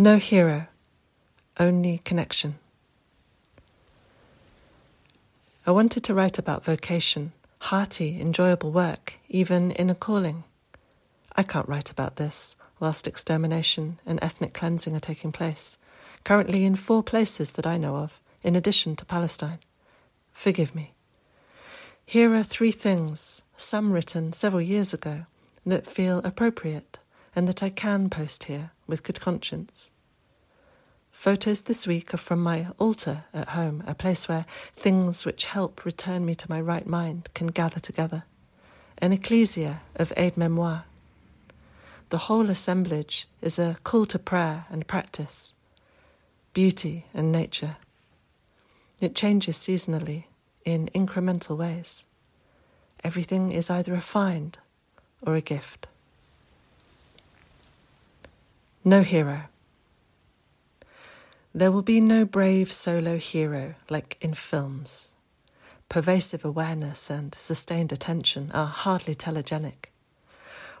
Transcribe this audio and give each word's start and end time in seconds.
No 0.00 0.16
hero, 0.16 0.66
only 1.58 1.98
connection. 1.98 2.54
I 5.66 5.72
wanted 5.72 6.02
to 6.04 6.14
write 6.14 6.38
about 6.38 6.64
vocation, 6.64 7.32
hearty, 7.60 8.18
enjoyable 8.18 8.70
work, 8.70 9.18
even 9.28 9.72
in 9.72 9.90
a 9.90 9.94
calling. 9.94 10.44
I 11.36 11.42
can't 11.42 11.68
write 11.68 11.90
about 11.90 12.16
this 12.16 12.56
whilst 12.78 13.06
extermination 13.06 14.00
and 14.06 14.18
ethnic 14.22 14.54
cleansing 14.54 14.96
are 14.96 15.00
taking 15.00 15.32
place, 15.32 15.76
currently 16.24 16.64
in 16.64 16.76
four 16.76 17.02
places 17.02 17.50
that 17.50 17.66
I 17.66 17.76
know 17.76 17.96
of, 17.96 18.22
in 18.42 18.56
addition 18.56 18.96
to 18.96 19.04
Palestine. 19.04 19.58
Forgive 20.32 20.74
me. 20.74 20.94
Here 22.06 22.34
are 22.34 22.42
three 22.42 22.72
things, 22.72 23.42
some 23.54 23.92
written 23.92 24.32
several 24.32 24.62
years 24.62 24.94
ago, 24.94 25.26
that 25.66 25.86
feel 25.86 26.20
appropriate 26.20 26.99
and 27.34 27.46
that 27.48 27.62
I 27.62 27.70
can 27.70 28.10
post 28.10 28.44
here 28.44 28.70
with 28.86 29.02
good 29.02 29.20
conscience. 29.20 29.92
Photos 31.12 31.62
this 31.62 31.86
week 31.86 32.14
are 32.14 32.18
from 32.18 32.42
my 32.42 32.68
altar 32.78 33.24
at 33.34 33.50
home, 33.50 33.82
a 33.86 33.94
place 33.94 34.28
where 34.28 34.46
things 34.72 35.26
which 35.26 35.46
help 35.46 35.84
return 35.84 36.24
me 36.24 36.34
to 36.34 36.48
my 36.48 36.60
right 36.60 36.86
mind 36.86 37.28
can 37.34 37.48
gather 37.48 37.80
together. 37.80 38.24
An 38.98 39.12
ecclesia 39.12 39.80
of 39.96 40.12
aide 40.16 40.36
memoire. 40.36 40.84
The 42.10 42.18
whole 42.18 42.48
assemblage 42.48 43.26
is 43.40 43.58
a 43.58 43.76
call 43.84 44.06
to 44.06 44.18
prayer 44.18 44.66
and 44.70 44.86
practice, 44.86 45.56
beauty 46.52 47.06
and 47.12 47.30
nature. 47.30 47.76
It 49.00 49.14
changes 49.14 49.56
seasonally 49.56 50.24
in 50.64 50.88
incremental 50.94 51.56
ways. 51.56 52.06
Everything 53.02 53.52
is 53.52 53.70
either 53.70 53.94
a 53.94 54.00
find 54.00 54.58
or 55.22 55.34
a 55.34 55.40
gift. 55.40 55.86
No 58.84 59.02
hero. 59.02 59.42
There 61.54 61.70
will 61.70 61.82
be 61.82 62.00
no 62.00 62.24
brave 62.24 62.72
solo 62.72 63.18
hero 63.18 63.74
like 63.90 64.16
in 64.22 64.32
films. 64.32 65.12
Pervasive 65.90 66.46
awareness 66.46 67.10
and 67.10 67.34
sustained 67.34 67.92
attention 67.92 68.50
are 68.52 68.68
hardly 68.68 69.14
telegenic. 69.14 69.90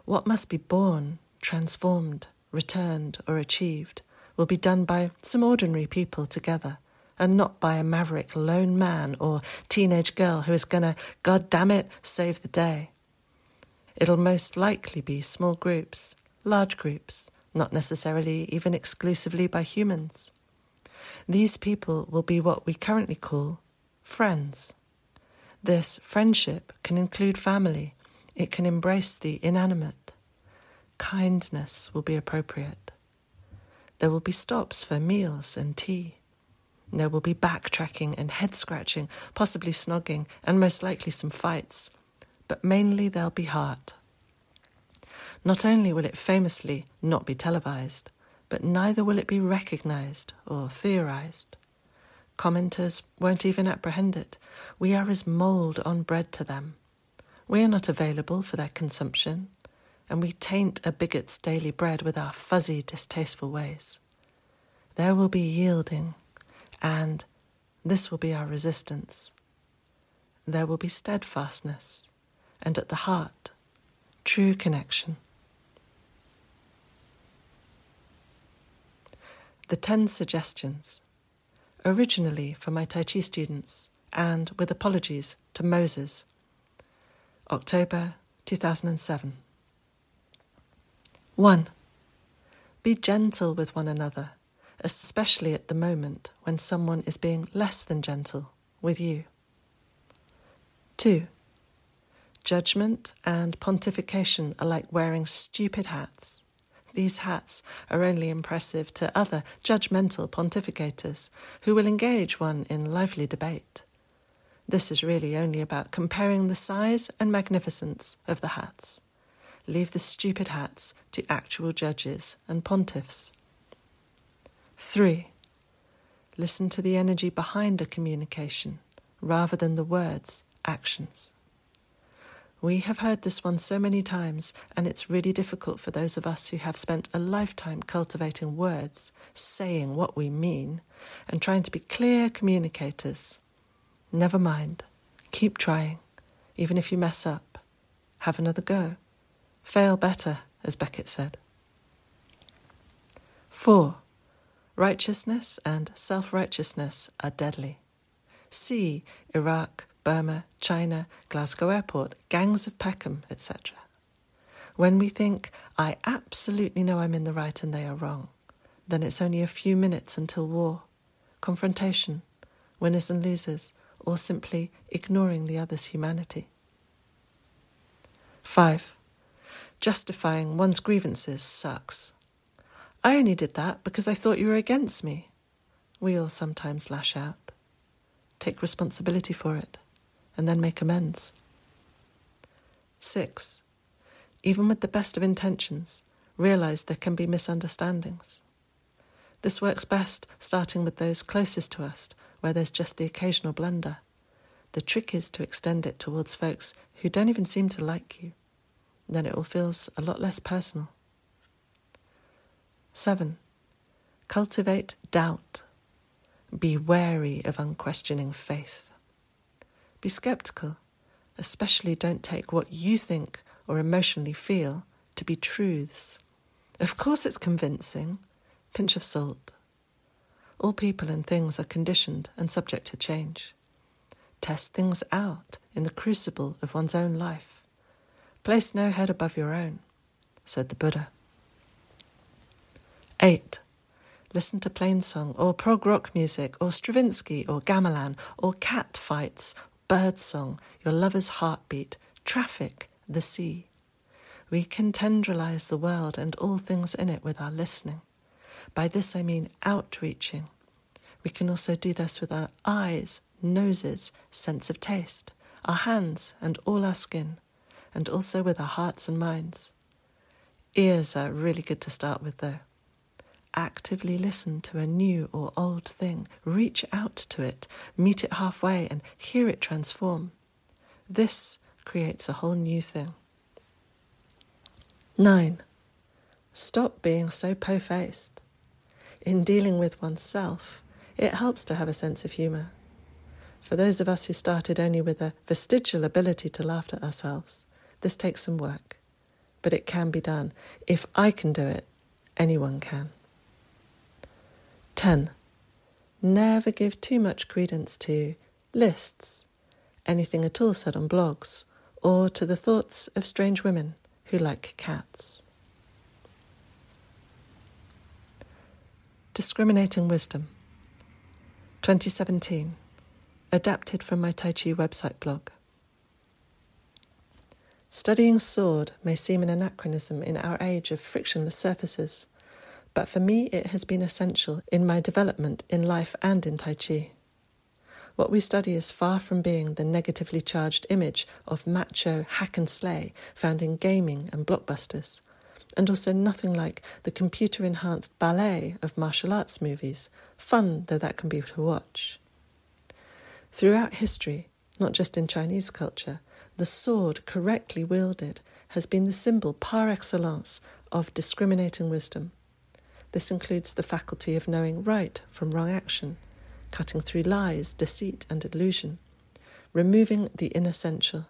What 0.06 0.26
must 0.26 0.48
be 0.48 0.56
born, 0.56 1.18
transformed, 1.42 2.28
returned, 2.52 3.18
or 3.28 3.36
achieved 3.36 4.00
will 4.34 4.46
be 4.46 4.56
done 4.56 4.86
by 4.86 5.10
some 5.20 5.42
ordinary 5.42 5.86
people 5.86 6.24
together 6.24 6.78
and 7.18 7.36
not 7.36 7.60
by 7.60 7.74
a 7.74 7.84
maverick 7.84 8.34
lone 8.34 8.78
man 8.78 9.14
or 9.20 9.42
teenage 9.68 10.14
girl 10.14 10.42
who 10.42 10.54
is 10.54 10.64
going 10.64 10.84
to, 10.84 10.96
God 11.22 11.50
damn 11.50 11.70
it, 11.70 11.86
save 12.00 12.40
the 12.40 12.48
day. 12.48 12.92
It'll 13.94 14.16
most 14.16 14.56
likely 14.56 15.02
be 15.02 15.20
small 15.20 15.54
groups, 15.54 16.16
large 16.44 16.78
groups, 16.78 17.30
not 17.54 17.72
necessarily 17.72 18.44
even 18.44 18.74
exclusively 18.74 19.46
by 19.46 19.62
humans. 19.62 20.32
These 21.28 21.56
people 21.56 22.08
will 22.10 22.22
be 22.22 22.40
what 22.40 22.66
we 22.66 22.74
currently 22.74 23.14
call 23.14 23.60
friends. 24.02 24.74
This 25.62 25.98
friendship 26.02 26.72
can 26.82 26.96
include 26.96 27.36
family, 27.36 27.94
it 28.34 28.50
can 28.50 28.66
embrace 28.66 29.18
the 29.18 29.38
inanimate. 29.42 30.12
Kindness 30.98 31.92
will 31.92 32.02
be 32.02 32.16
appropriate. 32.16 32.92
There 33.98 34.10
will 34.10 34.20
be 34.20 34.32
stops 34.32 34.82
for 34.84 34.98
meals 34.98 35.56
and 35.56 35.76
tea. 35.76 36.16
There 36.92 37.08
will 37.08 37.20
be 37.20 37.34
backtracking 37.34 38.14
and 38.18 38.30
head 38.30 38.54
scratching, 38.54 39.08
possibly 39.34 39.72
snogging, 39.72 40.26
and 40.42 40.58
most 40.58 40.82
likely 40.82 41.12
some 41.12 41.30
fights. 41.30 41.90
But 42.48 42.64
mainly 42.64 43.08
there'll 43.08 43.30
be 43.30 43.44
heart. 43.44 43.94
Not 45.44 45.64
only 45.64 45.92
will 45.92 46.04
it 46.04 46.18
famously 46.18 46.84
not 47.00 47.24
be 47.24 47.34
televised, 47.34 48.10
but 48.50 48.62
neither 48.62 49.02
will 49.02 49.18
it 49.18 49.26
be 49.26 49.40
recognized 49.40 50.32
or 50.46 50.68
theorized. 50.68 51.56
Commenters 52.36 53.02
won't 53.18 53.46
even 53.46 53.66
apprehend 53.66 54.16
it. 54.16 54.36
We 54.78 54.94
are 54.94 55.08
as 55.08 55.26
mould 55.26 55.78
on 55.80 56.02
bread 56.02 56.30
to 56.32 56.44
them. 56.44 56.74
We 57.48 57.62
are 57.62 57.68
not 57.68 57.88
available 57.88 58.42
for 58.42 58.56
their 58.56 58.70
consumption, 58.74 59.48
and 60.10 60.22
we 60.22 60.32
taint 60.32 60.80
a 60.84 60.92
bigot's 60.92 61.38
daily 61.38 61.70
bread 61.70 62.02
with 62.02 62.18
our 62.18 62.32
fuzzy, 62.32 62.82
distasteful 62.82 63.50
ways. 63.50 64.00
There 64.96 65.14
will 65.14 65.28
be 65.28 65.40
yielding, 65.40 66.14
and 66.82 67.24
this 67.84 68.10
will 68.10 68.18
be 68.18 68.34
our 68.34 68.46
resistance. 68.46 69.32
There 70.46 70.66
will 70.66 70.76
be 70.76 70.88
steadfastness, 70.88 72.10
and 72.62 72.76
at 72.76 72.88
the 72.88 72.96
heart, 73.06 73.52
true 74.24 74.54
connection. 74.54 75.16
The 79.70 79.76
Ten 79.76 80.06
Suggestions, 80.06 81.00
originally 81.84 82.52
for 82.52 82.70
my 82.70 82.84
Tai 82.84 83.04
Chi 83.04 83.20
students, 83.20 83.90
and 84.12 84.50
with 84.58 84.70
apologies 84.70 85.36
to 85.54 85.64
Moses. 85.64 86.26
October 87.50 88.14
2007. 88.44 89.32
1. 91.36 91.68
Be 92.82 92.94
gentle 92.94 93.54
with 93.54 93.74
one 93.74 93.88
another 93.88 94.32
especially 94.82 95.54
at 95.54 95.68
the 95.68 95.74
moment 95.74 96.30
when 96.44 96.58
someone 96.58 97.02
is 97.06 97.16
being 97.16 97.48
less 97.52 97.84
than 97.84 98.02
gentle 98.02 98.50
with 98.80 99.00
you. 99.00 99.24
2. 100.96 101.26
Judgment 102.44 103.12
and 103.24 103.60
pontification 103.60 104.54
are 104.60 104.66
like 104.66 104.86
wearing 104.90 105.26
stupid 105.26 105.86
hats. 105.86 106.44
These 106.94 107.18
hats 107.18 107.62
are 107.90 108.02
only 108.02 108.28
impressive 108.28 108.92
to 108.94 109.16
other 109.16 109.44
judgmental 109.62 110.28
pontificators 110.28 111.30
who 111.62 111.74
will 111.74 111.86
engage 111.86 112.40
one 112.40 112.66
in 112.68 112.92
lively 112.92 113.26
debate. 113.26 113.82
This 114.68 114.92
is 114.92 115.02
really 115.02 115.36
only 115.36 115.60
about 115.60 115.90
comparing 115.90 116.48
the 116.48 116.54
size 116.54 117.10
and 117.18 117.32
magnificence 117.32 118.18
of 118.28 118.40
the 118.40 118.48
hats. 118.48 119.00
Leave 119.66 119.92
the 119.92 119.98
stupid 119.98 120.48
hats 120.48 120.94
to 121.12 121.24
actual 121.28 121.72
judges 121.72 122.38
and 122.48 122.64
pontiffs. 122.64 123.32
3. 124.78 125.26
Listen 126.36 126.68
to 126.70 126.80
the 126.80 126.96
energy 126.96 127.30
behind 127.30 127.80
a 127.80 127.86
communication 127.86 128.78
rather 129.20 129.56
than 129.56 129.76
the 129.76 129.84
words, 129.84 130.44
actions. 130.64 131.34
We 132.62 132.78
have 132.80 132.98
heard 132.98 133.22
this 133.22 133.42
one 133.42 133.56
so 133.56 133.78
many 133.78 134.02
times, 134.02 134.52
and 134.76 134.86
it's 134.86 135.08
really 135.08 135.32
difficult 135.32 135.80
for 135.80 135.90
those 135.90 136.18
of 136.18 136.26
us 136.26 136.48
who 136.48 136.58
have 136.58 136.76
spent 136.76 137.08
a 137.14 137.18
lifetime 137.18 137.82
cultivating 137.82 138.54
words, 138.54 139.12
saying 139.32 139.94
what 139.96 140.14
we 140.14 140.28
mean, 140.28 140.82
and 141.26 141.40
trying 141.40 141.62
to 141.62 141.70
be 141.70 141.78
clear 141.78 142.28
communicators. 142.28 143.40
Never 144.12 144.38
mind. 144.38 144.82
Keep 145.30 145.56
trying. 145.56 146.00
Even 146.56 146.76
if 146.76 146.92
you 146.92 146.98
mess 146.98 147.26
up, 147.26 147.58
have 148.20 148.38
another 148.38 148.60
go. 148.60 148.96
Fail 149.62 149.96
better, 149.96 150.40
as 150.62 150.76
Beckett 150.76 151.08
said. 151.08 151.38
4. 153.48 153.96
Righteousness 154.76 155.58
and 155.64 155.90
self 155.94 156.32
righteousness 156.34 157.10
are 157.22 157.30
deadly. 157.30 157.78
See 158.50 159.04
Iraq, 159.34 159.86
Burma, 160.10 160.44
China, 160.60 161.06
Glasgow 161.28 161.68
Airport, 161.68 162.16
gangs 162.28 162.66
of 162.66 162.80
Peckham, 162.80 163.22
etc. 163.30 163.76
When 164.74 164.98
we 164.98 165.08
think, 165.08 165.52
I 165.78 165.98
absolutely 166.04 166.82
know 166.82 166.98
I'm 166.98 167.14
in 167.14 167.22
the 167.22 167.32
right 167.32 167.62
and 167.62 167.72
they 167.72 167.86
are 167.86 167.94
wrong, 167.94 168.26
then 168.88 169.04
it's 169.04 169.22
only 169.22 169.40
a 169.40 169.46
few 169.46 169.76
minutes 169.76 170.18
until 170.18 170.48
war, 170.48 170.82
confrontation, 171.40 172.22
winners 172.80 173.08
and 173.08 173.24
losers, 173.24 173.72
or 174.00 174.18
simply 174.18 174.72
ignoring 174.88 175.44
the 175.44 175.58
other's 175.58 175.86
humanity. 175.86 176.48
5. 178.42 178.96
Justifying 179.78 180.56
one's 180.56 180.80
grievances 180.80 181.40
sucks. 181.40 182.12
I 183.04 183.16
only 183.16 183.36
did 183.36 183.54
that 183.54 183.84
because 183.84 184.08
I 184.08 184.14
thought 184.14 184.40
you 184.40 184.48
were 184.48 184.56
against 184.56 185.04
me. 185.04 185.28
We 186.00 186.18
all 186.18 186.28
sometimes 186.28 186.90
lash 186.90 187.16
out. 187.16 187.52
Take 188.40 188.60
responsibility 188.60 189.32
for 189.32 189.56
it, 189.56 189.78
and 190.40 190.48
then 190.48 190.58
make 190.58 190.80
amends. 190.80 191.34
6. 192.98 193.62
Even 194.42 194.68
with 194.68 194.80
the 194.80 194.88
best 194.88 195.18
of 195.18 195.22
intentions, 195.22 196.02
realize 196.38 196.84
there 196.84 196.96
can 196.96 197.14
be 197.14 197.26
misunderstandings. 197.26 198.42
This 199.42 199.60
works 199.60 199.84
best 199.84 200.26
starting 200.38 200.82
with 200.82 200.96
those 200.96 201.22
closest 201.22 201.72
to 201.72 201.84
us, 201.84 202.08
where 202.40 202.54
there's 202.54 202.70
just 202.70 202.96
the 202.96 203.04
occasional 203.04 203.52
blunder. 203.52 203.98
The 204.72 204.80
trick 204.80 205.14
is 205.14 205.28
to 205.32 205.42
extend 205.42 205.84
it 205.84 205.98
towards 205.98 206.34
folks 206.34 206.72
who 207.02 207.10
don't 207.10 207.28
even 207.28 207.44
seem 207.44 207.68
to 207.68 207.84
like 207.84 208.22
you. 208.22 208.32
Then 209.10 209.26
it 209.26 209.34
all 209.34 209.42
feels 209.42 209.90
a 209.98 210.00
lot 210.00 210.22
less 210.22 210.38
personal. 210.38 210.88
7. 212.94 213.36
Cultivate 214.26 214.94
doubt. 215.10 215.64
Be 216.58 216.78
wary 216.78 217.42
of 217.44 217.58
unquestioning 217.58 218.32
faith. 218.32 218.94
Be 220.00 220.08
skeptical, 220.08 220.76
especially 221.38 221.94
don't 221.94 222.22
take 222.22 222.52
what 222.52 222.72
you 222.72 222.96
think 222.96 223.42
or 223.66 223.78
emotionally 223.78 224.32
feel 224.32 224.84
to 225.16 225.24
be 225.24 225.36
truths. 225.36 226.22
Of 226.78 226.96
course, 226.96 227.26
it's 227.26 227.38
convincing. 227.38 228.18
pinch 228.72 228.96
of 228.96 229.02
salt. 229.02 229.52
All 230.58 230.72
people 230.72 231.10
and 231.10 231.26
things 231.26 231.58
are 231.58 231.64
conditioned 231.64 232.30
and 232.36 232.50
subject 232.50 232.86
to 232.88 232.96
change. 232.96 233.54
Test 234.40 234.72
things 234.74 235.02
out 235.12 235.58
in 235.74 235.82
the 235.82 235.90
crucible 235.90 236.56
of 236.62 236.74
one's 236.74 236.94
own 236.94 237.14
life. 237.14 237.62
Place 238.42 238.74
no 238.74 238.90
head 238.90 239.10
above 239.10 239.36
your 239.36 239.52
own, 239.52 239.80
said 240.44 240.68
the 240.68 240.74
Buddha. 240.74 241.08
8. 243.20 243.60
Listen 244.32 244.60
to 244.60 244.70
plain 244.70 245.02
song 245.02 245.34
or 245.36 245.52
prog 245.52 245.84
rock 245.84 246.14
music 246.14 246.54
or 246.60 246.70
Stravinsky 246.70 247.44
or 247.46 247.60
gamelan 247.60 248.16
or 248.38 248.52
cat 248.54 248.96
fights, 248.96 249.54
bird 249.90 250.20
song, 250.20 250.60
your 250.84 250.94
lover's 250.94 251.40
heartbeat, 251.40 251.96
traffic, 252.24 252.88
the 253.08 253.20
sea. 253.20 253.66
We 254.48 254.62
can 254.62 254.92
tendrilize 254.92 255.68
the 255.68 255.76
world 255.76 256.16
and 256.16 256.36
all 256.36 256.58
things 256.58 256.94
in 256.94 257.08
it 257.08 257.24
with 257.24 257.40
our 257.40 257.50
listening. 257.50 258.00
By 258.72 258.86
this 258.86 259.16
I 259.16 259.22
mean 259.22 259.50
outreaching. 259.64 260.44
We 261.24 261.30
can 261.32 261.50
also 261.50 261.74
do 261.74 261.92
this 261.92 262.20
with 262.20 262.30
our 262.30 262.50
eyes, 262.64 263.22
noses, 263.42 264.12
sense 264.30 264.70
of 264.70 264.78
taste, 264.78 265.32
our 265.64 265.74
hands, 265.74 266.36
and 266.40 266.56
all 266.64 266.84
our 266.84 266.94
skin, 266.94 267.38
and 267.92 268.08
also 268.08 268.44
with 268.44 268.60
our 268.60 268.68
hearts 268.68 269.08
and 269.08 269.18
minds. 269.18 269.72
Ears 270.76 271.16
are 271.16 271.32
really 271.32 271.62
good 271.62 271.80
to 271.80 271.90
start 271.90 272.22
with, 272.22 272.36
though 272.36 272.60
actively 273.54 274.18
listen 274.18 274.60
to 274.62 274.78
a 274.78 274.86
new 274.86 275.28
or 275.32 275.52
old 275.56 275.84
thing, 275.84 276.28
reach 276.44 276.84
out 276.92 277.16
to 277.16 277.42
it, 277.42 277.66
meet 277.96 278.24
it 278.24 278.34
halfway, 278.34 278.86
and 278.88 279.02
hear 279.16 279.48
it 279.48 279.60
transform. 279.60 280.32
This 281.08 281.58
creates 281.84 282.28
a 282.28 282.34
whole 282.34 282.54
new 282.54 282.80
thing. 282.80 283.14
9. 285.18 285.58
Stop 286.52 287.02
being 287.02 287.30
so 287.30 287.54
po 287.54 287.78
faced. 287.78 288.40
In 289.20 289.44
dealing 289.44 289.78
with 289.78 290.00
oneself, 290.00 290.82
it 291.16 291.34
helps 291.34 291.64
to 291.66 291.74
have 291.74 291.88
a 291.88 291.92
sense 291.92 292.24
of 292.24 292.32
humour. 292.32 292.70
For 293.60 293.76
those 293.76 294.00
of 294.00 294.08
us 294.08 294.26
who 294.26 294.32
started 294.32 294.80
only 294.80 295.02
with 295.02 295.20
a 295.20 295.34
vestigial 295.46 296.04
ability 296.04 296.48
to 296.48 296.66
laugh 296.66 296.88
at 296.92 297.02
ourselves, 297.02 297.66
this 298.00 298.16
takes 298.16 298.42
some 298.42 298.56
work. 298.56 298.98
But 299.62 299.74
it 299.74 299.84
can 299.84 300.10
be 300.10 300.20
done. 300.20 300.52
If 300.86 301.04
I 301.14 301.30
can 301.30 301.52
do 301.52 301.66
it, 301.66 301.86
anyone 302.36 302.80
can. 302.80 303.10
10. 305.00 305.30
Never 306.20 306.70
give 306.70 307.00
too 307.00 307.18
much 307.18 307.48
credence 307.48 307.96
to 307.96 308.34
lists, 308.74 309.48
anything 310.04 310.44
at 310.44 310.60
all 310.60 310.74
said 310.74 310.94
on 310.94 311.08
blogs, 311.08 311.64
or 312.02 312.28
to 312.28 312.44
the 312.44 312.54
thoughts 312.54 313.08
of 313.16 313.24
strange 313.24 313.64
women 313.64 313.94
who 314.26 314.36
like 314.36 314.74
cats. 314.76 315.42
Discriminating 319.32 320.06
Wisdom 320.06 320.48
2017 321.80 322.76
Adapted 323.50 324.02
from 324.02 324.20
my 324.20 324.32
Tai 324.32 324.52
Chi 324.52 324.74
website 324.74 325.18
blog. 325.18 325.48
Studying 327.88 328.38
sword 328.38 328.92
may 329.02 329.14
seem 329.14 329.42
an 329.42 329.48
anachronism 329.48 330.22
in 330.22 330.36
our 330.36 330.58
age 330.60 330.90
of 330.90 331.00
frictionless 331.00 331.56
surfaces 331.56 332.26
but 332.94 333.08
for 333.08 333.20
me 333.20 333.46
it 333.46 333.68
has 333.68 333.84
been 333.84 334.02
essential 334.02 334.62
in 334.72 334.86
my 334.86 335.00
development 335.00 335.64
in 335.68 335.82
life 335.82 336.14
and 336.22 336.46
in 336.46 336.56
Tai 336.56 336.74
Chi. 336.74 337.10
What 338.16 338.30
we 338.30 338.40
study 338.40 338.74
is 338.74 338.90
far 338.90 339.18
from 339.18 339.40
being 339.40 339.74
the 339.74 339.84
negatively 339.84 340.40
charged 340.40 340.86
image 340.90 341.26
of 341.48 341.66
macho 341.66 342.26
hack 342.28 342.58
and 342.58 342.68
slay 342.68 343.14
found 343.34 343.62
in 343.62 343.76
gaming 343.76 344.28
and 344.32 344.46
blockbusters, 344.46 345.22
and 345.76 345.88
also 345.88 346.12
nothing 346.12 346.52
like 346.52 346.82
the 347.04 347.10
computer 347.10 347.64
enhanced 347.64 348.18
ballet 348.18 348.76
of 348.82 348.98
martial 348.98 349.32
arts 349.32 349.62
movies, 349.62 350.10
fun 350.36 350.84
though 350.88 350.98
that 350.98 351.16
can 351.16 351.28
be 351.28 351.40
to 351.40 351.62
watch. 351.62 352.20
Throughout 353.52 353.94
history, 353.94 354.48
not 354.78 354.92
just 354.92 355.16
in 355.16 355.26
Chinese 355.26 355.70
culture, 355.70 356.20
the 356.56 356.66
sword 356.66 357.24
correctly 357.24 357.84
wielded 357.84 358.40
has 358.68 358.86
been 358.86 359.04
the 359.04 359.12
symbol 359.12 359.52
par 359.52 359.88
excellence 359.88 360.60
of 360.92 361.14
discriminating 361.14 361.88
wisdom 361.88 362.32
this 363.12 363.30
includes 363.30 363.74
the 363.74 363.82
faculty 363.82 364.36
of 364.36 364.48
knowing 364.48 364.82
right 364.82 365.20
from 365.30 365.50
wrong 365.50 365.70
action, 365.70 366.16
cutting 366.70 367.00
through 367.00 367.22
lies, 367.22 367.74
deceit, 367.74 368.26
and 368.30 368.44
illusion, 368.44 368.98
removing 369.72 370.28
the 370.34 370.54
inessential. 370.54 371.26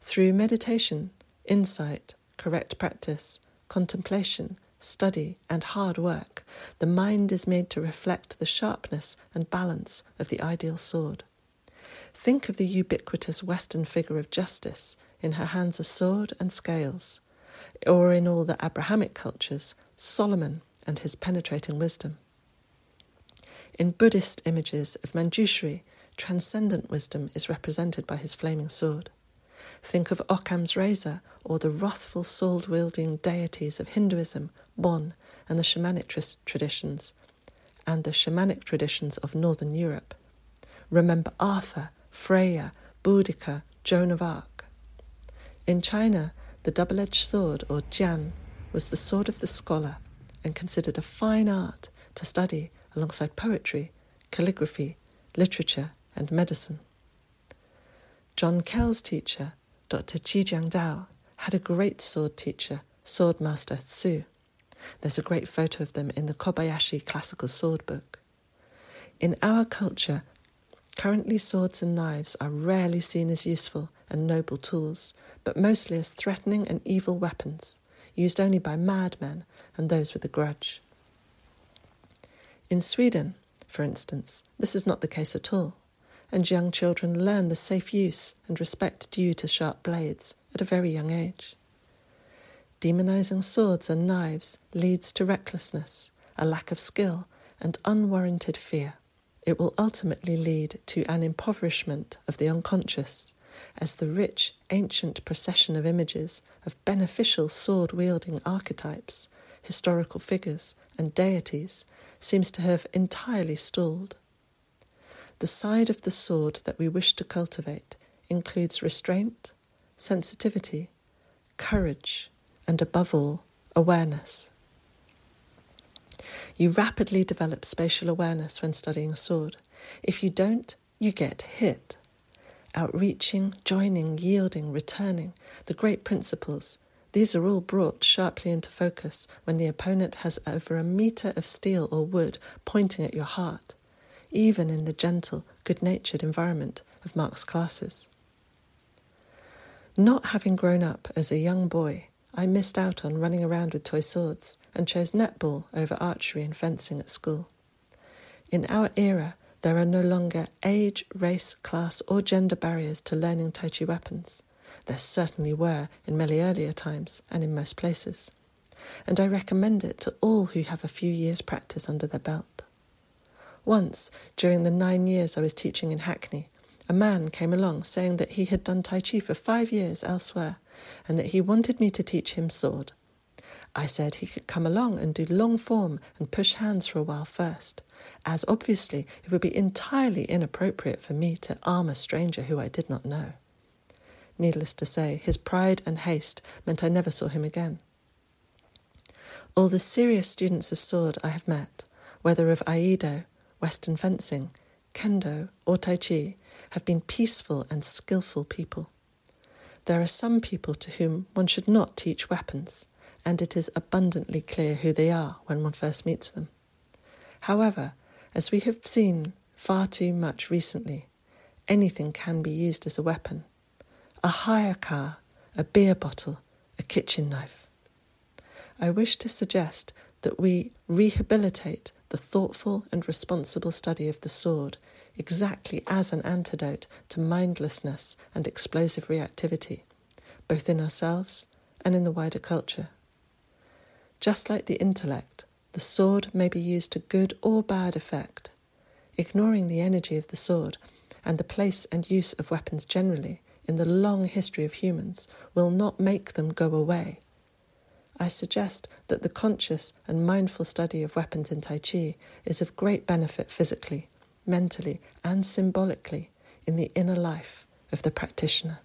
Through 0.00 0.32
meditation, 0.32 1.10
insight, 1.44 2.14
correct 2.36 2.78
practice, 2.78 3.40
contemplation, 3.68 4.56
study, 4.78 5.36
and 5.48 5.62
hard 5.62 5.98
work, 5.98 6.42
the 6.78 6.86
mind 6.86 7.30
is 7.30 7.46
made 7.46 7.70
to 7.70 7.80
reflect 7.80 8.38
the 8.38 8.46
sharpness 8.46 9.16
and 9.34 9.50
balance 9.50 10.02
of 10.18 10.28
the 10.28 10.40
ideal 10.40 10.76
sword. 10.76 11.22
Think 12.12 12.48
of 12.48 12.56
the 12.56 12.66
ubiquitous 12.66 13.42
Western 13.42 13.84
figure 13.84 14.18
of 14.18 14.30
justice 14.30 14.96
in 15.20 15.32
her 15.32 15.46
hands 15.46 15.78
a 15.78 15.84
sword 15.84 16.32
and 16.40 16.50
scales, 16.50 17.20
or 17.86 18.12
in 18.12 18.26
all 18.26 18.44
the 18.44 18.56
Abrahamic 18.62 19.14
cultures, 19.14 19.74
Solomon 19.96 20.62
and 20.86 21.00
his 21.00 21.14
penetrating 21.14 21.78
wisdom. 21.78 22.18
In 23.78 23.92
Buddhist 23.92 24.42
images 24.44 24.96
of 24.96 25.12
Manjushri, 25.12 25.82
transcendent 26.16 26.90
wisdom 26.90 27.30
is 27.34 27.48
represented 27.48 28.06
by 28.06 28.16
his 28.16 28.34
flaming 28.34 28.68
sword. 28.68 29.10
Think 29.82 30.10
of 30.10 30.20
Occam's 30.28 30.76
razor 30.76 31.22
or 31.44 31.58
the 31.58 31.70
wrathful 31.70 32.22
sword 32.22 32.66
wielding 32.66 33.16
deities 33.16 33.80
of 33.80 33.88
Hinduism, 33.88 34.50
Bon, 34.76 35.14
and 35.48 35.58
the 35.58 35.62
shamanic 35.62 36.08
tr- 36.08 36.20
traditions, 36.44 37.14
and 37.86 38.04
the 38.04 38.10
shamanic 38.10 38.64
traditions 38.64 39.16
of 39.18 39.34
Northern 39.34 39.74
Europe. 39.74 40.14
Remember 40.90 41.32
Arthur, 41.40 41.90
Freya, 42.10 42.72
Boudica, 43.02 43.62
Joan 43.82 44.10
of 44.10 44.20
Arc. 44.20 44.66
In 45.66 45.80
China, 45.80 46.34
the 46.64 46.70
double 46.70 47.00
edged 47.00 47.24
sword, 47.24 47.64
or 47.68 47.80
jian, 47.90 48.32
was 48.72 48.90
the 48.90 48.96
sword 48.96 49.28
of 49.28 49.40
the 49.40 49.46
scholar 49.46 49.96
and 50.44 50.54
considered 50.54 50.98
a 50.98 51.02
fine 51.02 51.48
art 51.48 51.90
to 52.14 52.26
study 52.26 52.70
alongside 52.96 53.36
poetry, 53.36 53.92
calligraphy, 54.30 54.96
literature, 55.36 55.92
and 56.16 56.32
medicine. 56.32 56.80
John 58.36 58.60
Kell's 58.60 59.02
teacher, 59.02 59.52
Dr. 59.88 60.18
Jiang 60.18 60.70
Dao, 60.70 61.06
had 61.38 61.54
a 61.54 61.58
great 61.58 62.00
sword 62.00 62.36
teacher, 62.36 62.82
swordmaster 63.04 63.78
Tsu. 63.78 64.24
There's 65.00 65.18
a 65.18 65.22
great 65.22 65.48
photo 65.48 65.82
of 65.82 65.92
them 65.92 66.10
in 66.16 66.26
the 66.26 66.34
Kobayashi 66.34 67.04
Classical 67.04 67.48
Sword 67.48 67.84
Book. 67.86 68.18
In 69.18 69.36
our 69.42 69.64
culture, 69.64 70.22
currently 70.96 71.38
swords 71.38 71.82
and 71.82 71.94
knives 71.94 72.36
are 72.40 72.50
rarely 72.50 73.00
seen 73.00 73.30
as 73.30 73.46
useful 73.46 73.90
and 74.08 74.26
noble 74.26 74.56
tools, 74.56 75.14
but 75.44 75.56
mostly 75.56 75.98
as 75.98 76.12
threatening 76.14 76.66
and 76.66 76.80
evil 76.84 77.16
weapons, 77.18 77.80
used 78.20 78.40
only 78.40 78.58
by 78.58 78.76
madmen 78.76 79.44
and 79.76 79.88
those 79.88 80.12
with 80.12 80.24
a 80.24 80.28
grudge. 80.28 80.80
In 82.68 82.80
Sweden, 82.80 83.34
for 83.66 83.82
instance, 83.82 84.44
this 84.58 84.76
is 84.76 84.86
not 84.86 85.00
the 85.00 85.08
case 85.08 85.34
at 85.34 85.52
all, 85.52 85.76
and 86.30 86.50
young 86.50 86.70
children 86.70 87.24
learn 87.24 87.48
the 87.48 87.56
safe 87.56 87.92
use 87.92 88.36
and 88.46 88.60
respect 88.60 89.10
due 89.10 89.34
to 89.34 89.48
sharp 89.48 89.82
blades 89.82 90.34
at 90.54 90.60
a 90.60 90.64
very 90.64 90.90
young 90.90 91.10
age. 91.10 91.56
Demonizing 92.80 93.42
swords 93.42 93.90
and 93.90 94.06
knives 94.06 94.58
leads 94.72 95.12
to 95.12 95.24
recklessness, 95.24 96.12
a 96.38 96.46
lack 96.46 96.70
of 96.70 96.78
skill, 96.78 97.26
and 97.60 97.78
unwarranted 97.84 98.56
fear. 98.56 98.94
It 99.46 99.58
will 99.58 99.74
ultimately 99.76 100.36
lead 100.36 100.78
to 100.86 101.04
an 101.04 101.22
impoverishment 101.22 102.18
of 102.28 102.38
the 102.38 102.48
unconscious, 102.48 103.34
as 103.78 103.96
the 103.96 104.06
rich, 104.06 104.54
ancient 104.70 105.24
procession 105.24 105.76
of 105.76 105.86
images 105.86 106.42
of 106.66 106.82
beneficial 106.84 107.48
sword 107.48 107.92
wielding 107.92 108.40
archetypes 108.44 109.28
historical 109.62 110.20
figures, 110.20 110.74
and 110.98 111.14
deities 111.14 111.84
seems 112.18 112.50
to 112.52 112.62
have 112.62 112.86
entirely 112.92 113.56
stalled. 113.56 114.16
The 115.38 115.46
side 115.46 115.90
of 115.90 116.02
the 116.02 116.10
sword 116.10 116.60
that 116.64 116.78
we 116.78 116.88
wish 116.88 117.14
to 117.14 117.24
cultivate 117.24 117.96
includes 118.28 118.82
restraint, 118.82 119.52
sensitivity, 119.96 120.88
courage, 121.56 122.30
and 122.66 122.80
above 122.80 123.14
all, 123.14 123.42
awareness. 123.74 124.50
You 126.56 126.70
rapidly 126.70 127.24
develop 127.24 127.64
spatial 127.64 128.08
awareness 128.08 128.60
when 128.60 128.72
studying 128.72 129.12
a 129.12 129.16
sword. 129.16 129.56
If 130.02 130.22
you 130.22 130.30
don't, 130.30 130.76
you 130.98 131.12
get 131.12 131.42
hit. 131.42 131.96
Outreaching, 132.74 133.54
joining, 133.64 134.18
yielding, 134.18 134.72
returning, 134.72 135.32
the 135.66 135.74
great 135.74 136.04
principles 136.04 136.78
these 137.12 137.34
are 137.34 137.44
all 137.44 137.60
brought 137.60 138.04
sharply 138.04 138.52
into 138.52 138.70
focus 138.70 139.26
when 139.44 139.56
the 139.56 139.66
opponent 139.66 140.16
has 140.16 140.38
over 140.46 140.76
a 140.76 140.84
metre 140.84 141.32
of 141.36 141.44
steel 141.44 141.88
or 141.90 142.06
wood 142.06 142.38
pointing 142.64 143.04
at 143.04 143.14
your 143.14 143.24
heart, 143.24 143.74
even 144.30 144.70
in 144.70 144.84
the 144.84 144.92
gentle, 144.92 145.44
good 145.64 145.82
natured 145.82 146.22
environment 146.22 146.82
of 147.04 147.16
Mark's 147.16 147.44
classes. 147.44 148.08
Not 149.96 150.26
having 150.26 150.54
grown 150.54 150.84
up 150.84 151.08
as 151.16 151.32
a 151.32 151.38
young 151.38 151.66
boy 151.66 152.06
I 152.32 152.46
missed 152.46 152.78
out 152.78 153.04
on 153.04 153.18
running 153.18 153.42
around 153.42 153.72
with 153.72 153.82
toy 153.82 154.00
swords 154.00 154.56
and 154.72 154.86
chose 154.86 155.10
netball 155.10 155.64
over 155.74 155.96
archery 156.00 156.44
and 156.44 156.56
fencing 156.56 157.00
at 157.00 157.08
school. 157.08 157.48
In 158.52 158.66
our 158.66 158.90
era, 158.94 159.34
there 159.62 159.76
are 159.76 159.84
no 159.84 160.00
longer 160.00 160.46
age, 160.64 161.04
race, 161.14 161.54
class, 161.54 162.02
or 162.08 162.22
gender 162.22 162.56
barriers 162.56 163.00
to 163.02 163.16
learning 163.16 163.52
Tai 163.52 163.68
Chi 163.68 163.84
weapons. 163.84 164.42
There 164.86 164.98
certainly 164.98 165.52
were 165.52 165.88
in 166.06 166.16
many 166.16 166.40
earlier 166.40 166.72
times 166.72 167.22
and 167.30 167.44
in 167.44 167.54
most 167.54 167.76
places. 167.76 168.32
And 169.06 169.20
I 169.20 169.26
recommend 169.26 169.84
it 169.84 170.00
to 170.00 170.14
all 170.20 170.46
who 170.46 170.62
have 170.62 170.82
a 170.82 170.88
few 170.88 171.12
years' 171.12 171.42
practice 171.42 171.88
under 171.88 172.06
their 172.06 172.20
belt. 172.20 172.62
Once, 173.64 174.10
during 174.36 174.62
the 174.62 174.70
nine 174.70 175.06
years 175.06 175.36
I 175.36 175.42
was 175.42 175.52
teaching 175.52 175.92
in 175.92 176.00
Hackney, 176.00 176.48
a 176.88 176.94
man 176.94 177.28
came 177.28 177.52
along 177.52 177.84
saying 177.84 178.16
that 178.16 178.30
he 178.30 178.46
had 178.46 178.64
done 178.64 178.82
Tai 178.82 179.00
Chi 179.00 179.20
for 179.20 179.34
five 179.34 179.70
years 179.70 180.02
elsewhere 180.02 180.56
and 181.06 181.18
that 181.18 181.26
he 181.26 181.40
wanted 181.40 181.78
me 181.78 181.90
to 181.90 182.02
teach 182.02 182.34
him 182.34 182.48
sword. 182.48 182.92
I 183.74 183.86
said 183.86 184.16
he 184.16 184.26
could 184.26 184.46
come 184.46 184.66
along 184.66 184.98
and 184.98 185.14
do 185.14 185.26
long 185.26 185.56
form 185.56 186.00
and 186.18 186.30
push 186.30 186.54
hands 186.54 186.88
for 186.88 186.98
a 186.98 187.04
while 187.04 187.24
first, 187.24 187.82
as 188.26 188.44
obviously 188.48 189.06
it 189.24 189.30
would 189.30 189.40
be 189.40 189.56
entirely 189.56 190.24
inappropriate 190.24 191.00
for 191.00 191.12
me 191.12 191.36
to 191.36 191.58
arm 191.62 191.88
a 191.88 191.94
stranger 191.94 192.42
who 192.42 192.58
I 192.58 192.68
did 192.68 192.90
not 192.90 193.04
know. 193.04 193.32
Needless 194.38 194.74
to 194.74 194.86
say, 194.86 195.20
his 195.22 195.36
pride 195.36 195.82
and 195.86 195.98
haste 195.98 196.42
meant 196.66 196.82
I 196.82 196.88
never 196.88 197.10
saw 197.10 197.28
him 197.28 197.44
again. 197.44 197.78
All 199.54 199.68
the 199.68 199.78
serious 199.78 200.28
students 200.28 200.72
of 200.72 200.78
sword 200.78 201.18
I 201.22 201.28
have 201.28 201.46
met, 201.46 201.84
whether 202.22 202.50
of 202.50 202.62
Iaido, 202.66 203.24
Western 203.60 203.96
fencing, 203.96 204.50
Kendo, 204.94 205.50
or 205.66 205.76
Tai 205.76 205.96
Chi, 205.96 206.36
have 206.70 206.84
been 206.84 207.00
peaceful 207.00 207.66
and 207.70 207.84
skilful 207.84 208.44
people. 208.44 208.90
There 209.84 210.00
are 210.00 210.06
some 210.06 210.40
people 210.40 210.74
to 210.74 210.90
whom 210.92 211.26
one 211.34 211.46
should 211.46 211.68
not 211.68 211.96
teach 211.96 212.30
weapons, 212.30 212.86
and 213.24 213.42
it 213.42 213.56
is 213.56 213.70
abundantly 213.76 214.40
clear 214.40 214.74
who 214.74 214.92
they 214.92 215.10
are 215.10 215.36
when 215.46 215.62
one 215.62 215.72
first 215.72 216.06
meets 216.06 216.30
them. 216.30 216.48
However, 217.42 217.92
as 218.34 218.50
we 218.50 218.60
have 218.60 218.86
seen 218.86 219.32
far 219.54 219.86
too 219.86 220.12
much 220.12 220.50
recently, 220.50 221.06
anything 221.68 222.12
can 222.12 222.42
be 222.42 222.50
used 222.50 222.86
as 222.86 222.98
a 222.98 223.02
weapon 223.02 223.44
a 224.22 224.28
hire 224.28 224.74
car, 224.74 225.16
a 225.56 225.64
beer 225.64 225.94
bottle, 225.94 226.40
a 226.78 226.82
kitchen 226.82 227.30
knife. 227.30 227.66
I 228.78 228.90
wish 228.90 229.16
to 229.16 229.30
suggest 229.30 229.94
that 230.22 230.38
we 230.38 230.72
rehabilitate 230.88 231.92
the 232.10 232.18
thoughtful 232.18 232.84
and 232.92 233.06
responsible 233.08 233.72
study 233.72 234.08
of 234.08 234.20
the 234.20 234.28
sword 234.28 234.76
exactly 235.16 235.82
as 235.86 236.12
an 236.12 236.22
antidote 236.22 236.86
to 237.08 237.20
mindlessness 237.20 238.16
and 238.34 238.46
explosive 238.46 239.08
reactivity, 239.08 239.82
both 240.48 240.68
in 240.68 240.80
ourselves 240.80 241.46
and 241.84 241.94
in 241.94 242.04
the 242.04 242.12
wider 242.12 242.38
culture. 242.38 242.88
Just 244.20 244.50
like 244.50 244.66
the 244.66 244.74
intellect, 244.74 245.46
the 245.72 245.80
sword 245.80 246.28
may 246.34 246.48
be 246.48 246.60
used 246.60 246.92
to 246.92 246.98
good 246.98 247.34
or 247.40 247.62
bad 247.62 247.96
effect. 247.96 248.50
Ignoring 249.16 249.66
the 249.66 249.80
energy 249.80 250.16
of 250.18 250.28
the 250.28 250.36
sword 250.36 250.76
and 251.24 251.38
the 251.38 251.44
place 251.44 251.86
and 251.86 252.10
use 252.10 252.34
of 252.34 252.50
weapons 252.50 252.84
generally 252.84 253.40
in 253.64 253.76
the 253.76 253.88
long 253.88 254.26
history 254.26 254.64
of 254.64 254.74
humans 254.74 255.26
will 255.54 255.70
not 255.70 255.98
make 255.98 256.34
them 256.34 256.52
go 256.52 256.74
away. 256.74 257.18
I 258.18 258.28
suggest 258.28 258.88
that 259.08 259.22
the 259.22 259.30
conscious 259.30 259.94
and 260.06 260.26
mindful 260.26 260.66
study 260.66 261.02
of 261.02 261.16
weapons 261.16 261.50
in 261.50 261.62
Tai 261.62 261.78
Chi 261.78 262.16
is 262.44 262.60
of 262.60 262.76
great 262.76 263.06
benefit 263.06 263.50
physically, 263.50 264.08
mentally, 264.44 265.00
and 265.24 265.46
symbolically 265.46 266.30
in 266.66 266.76
the 266.76 266.92
inner 266.94 267.16
life 267.16 267.66
of 267.90 268.02
the 268.02 268.10
practitioner. 268.10 268.80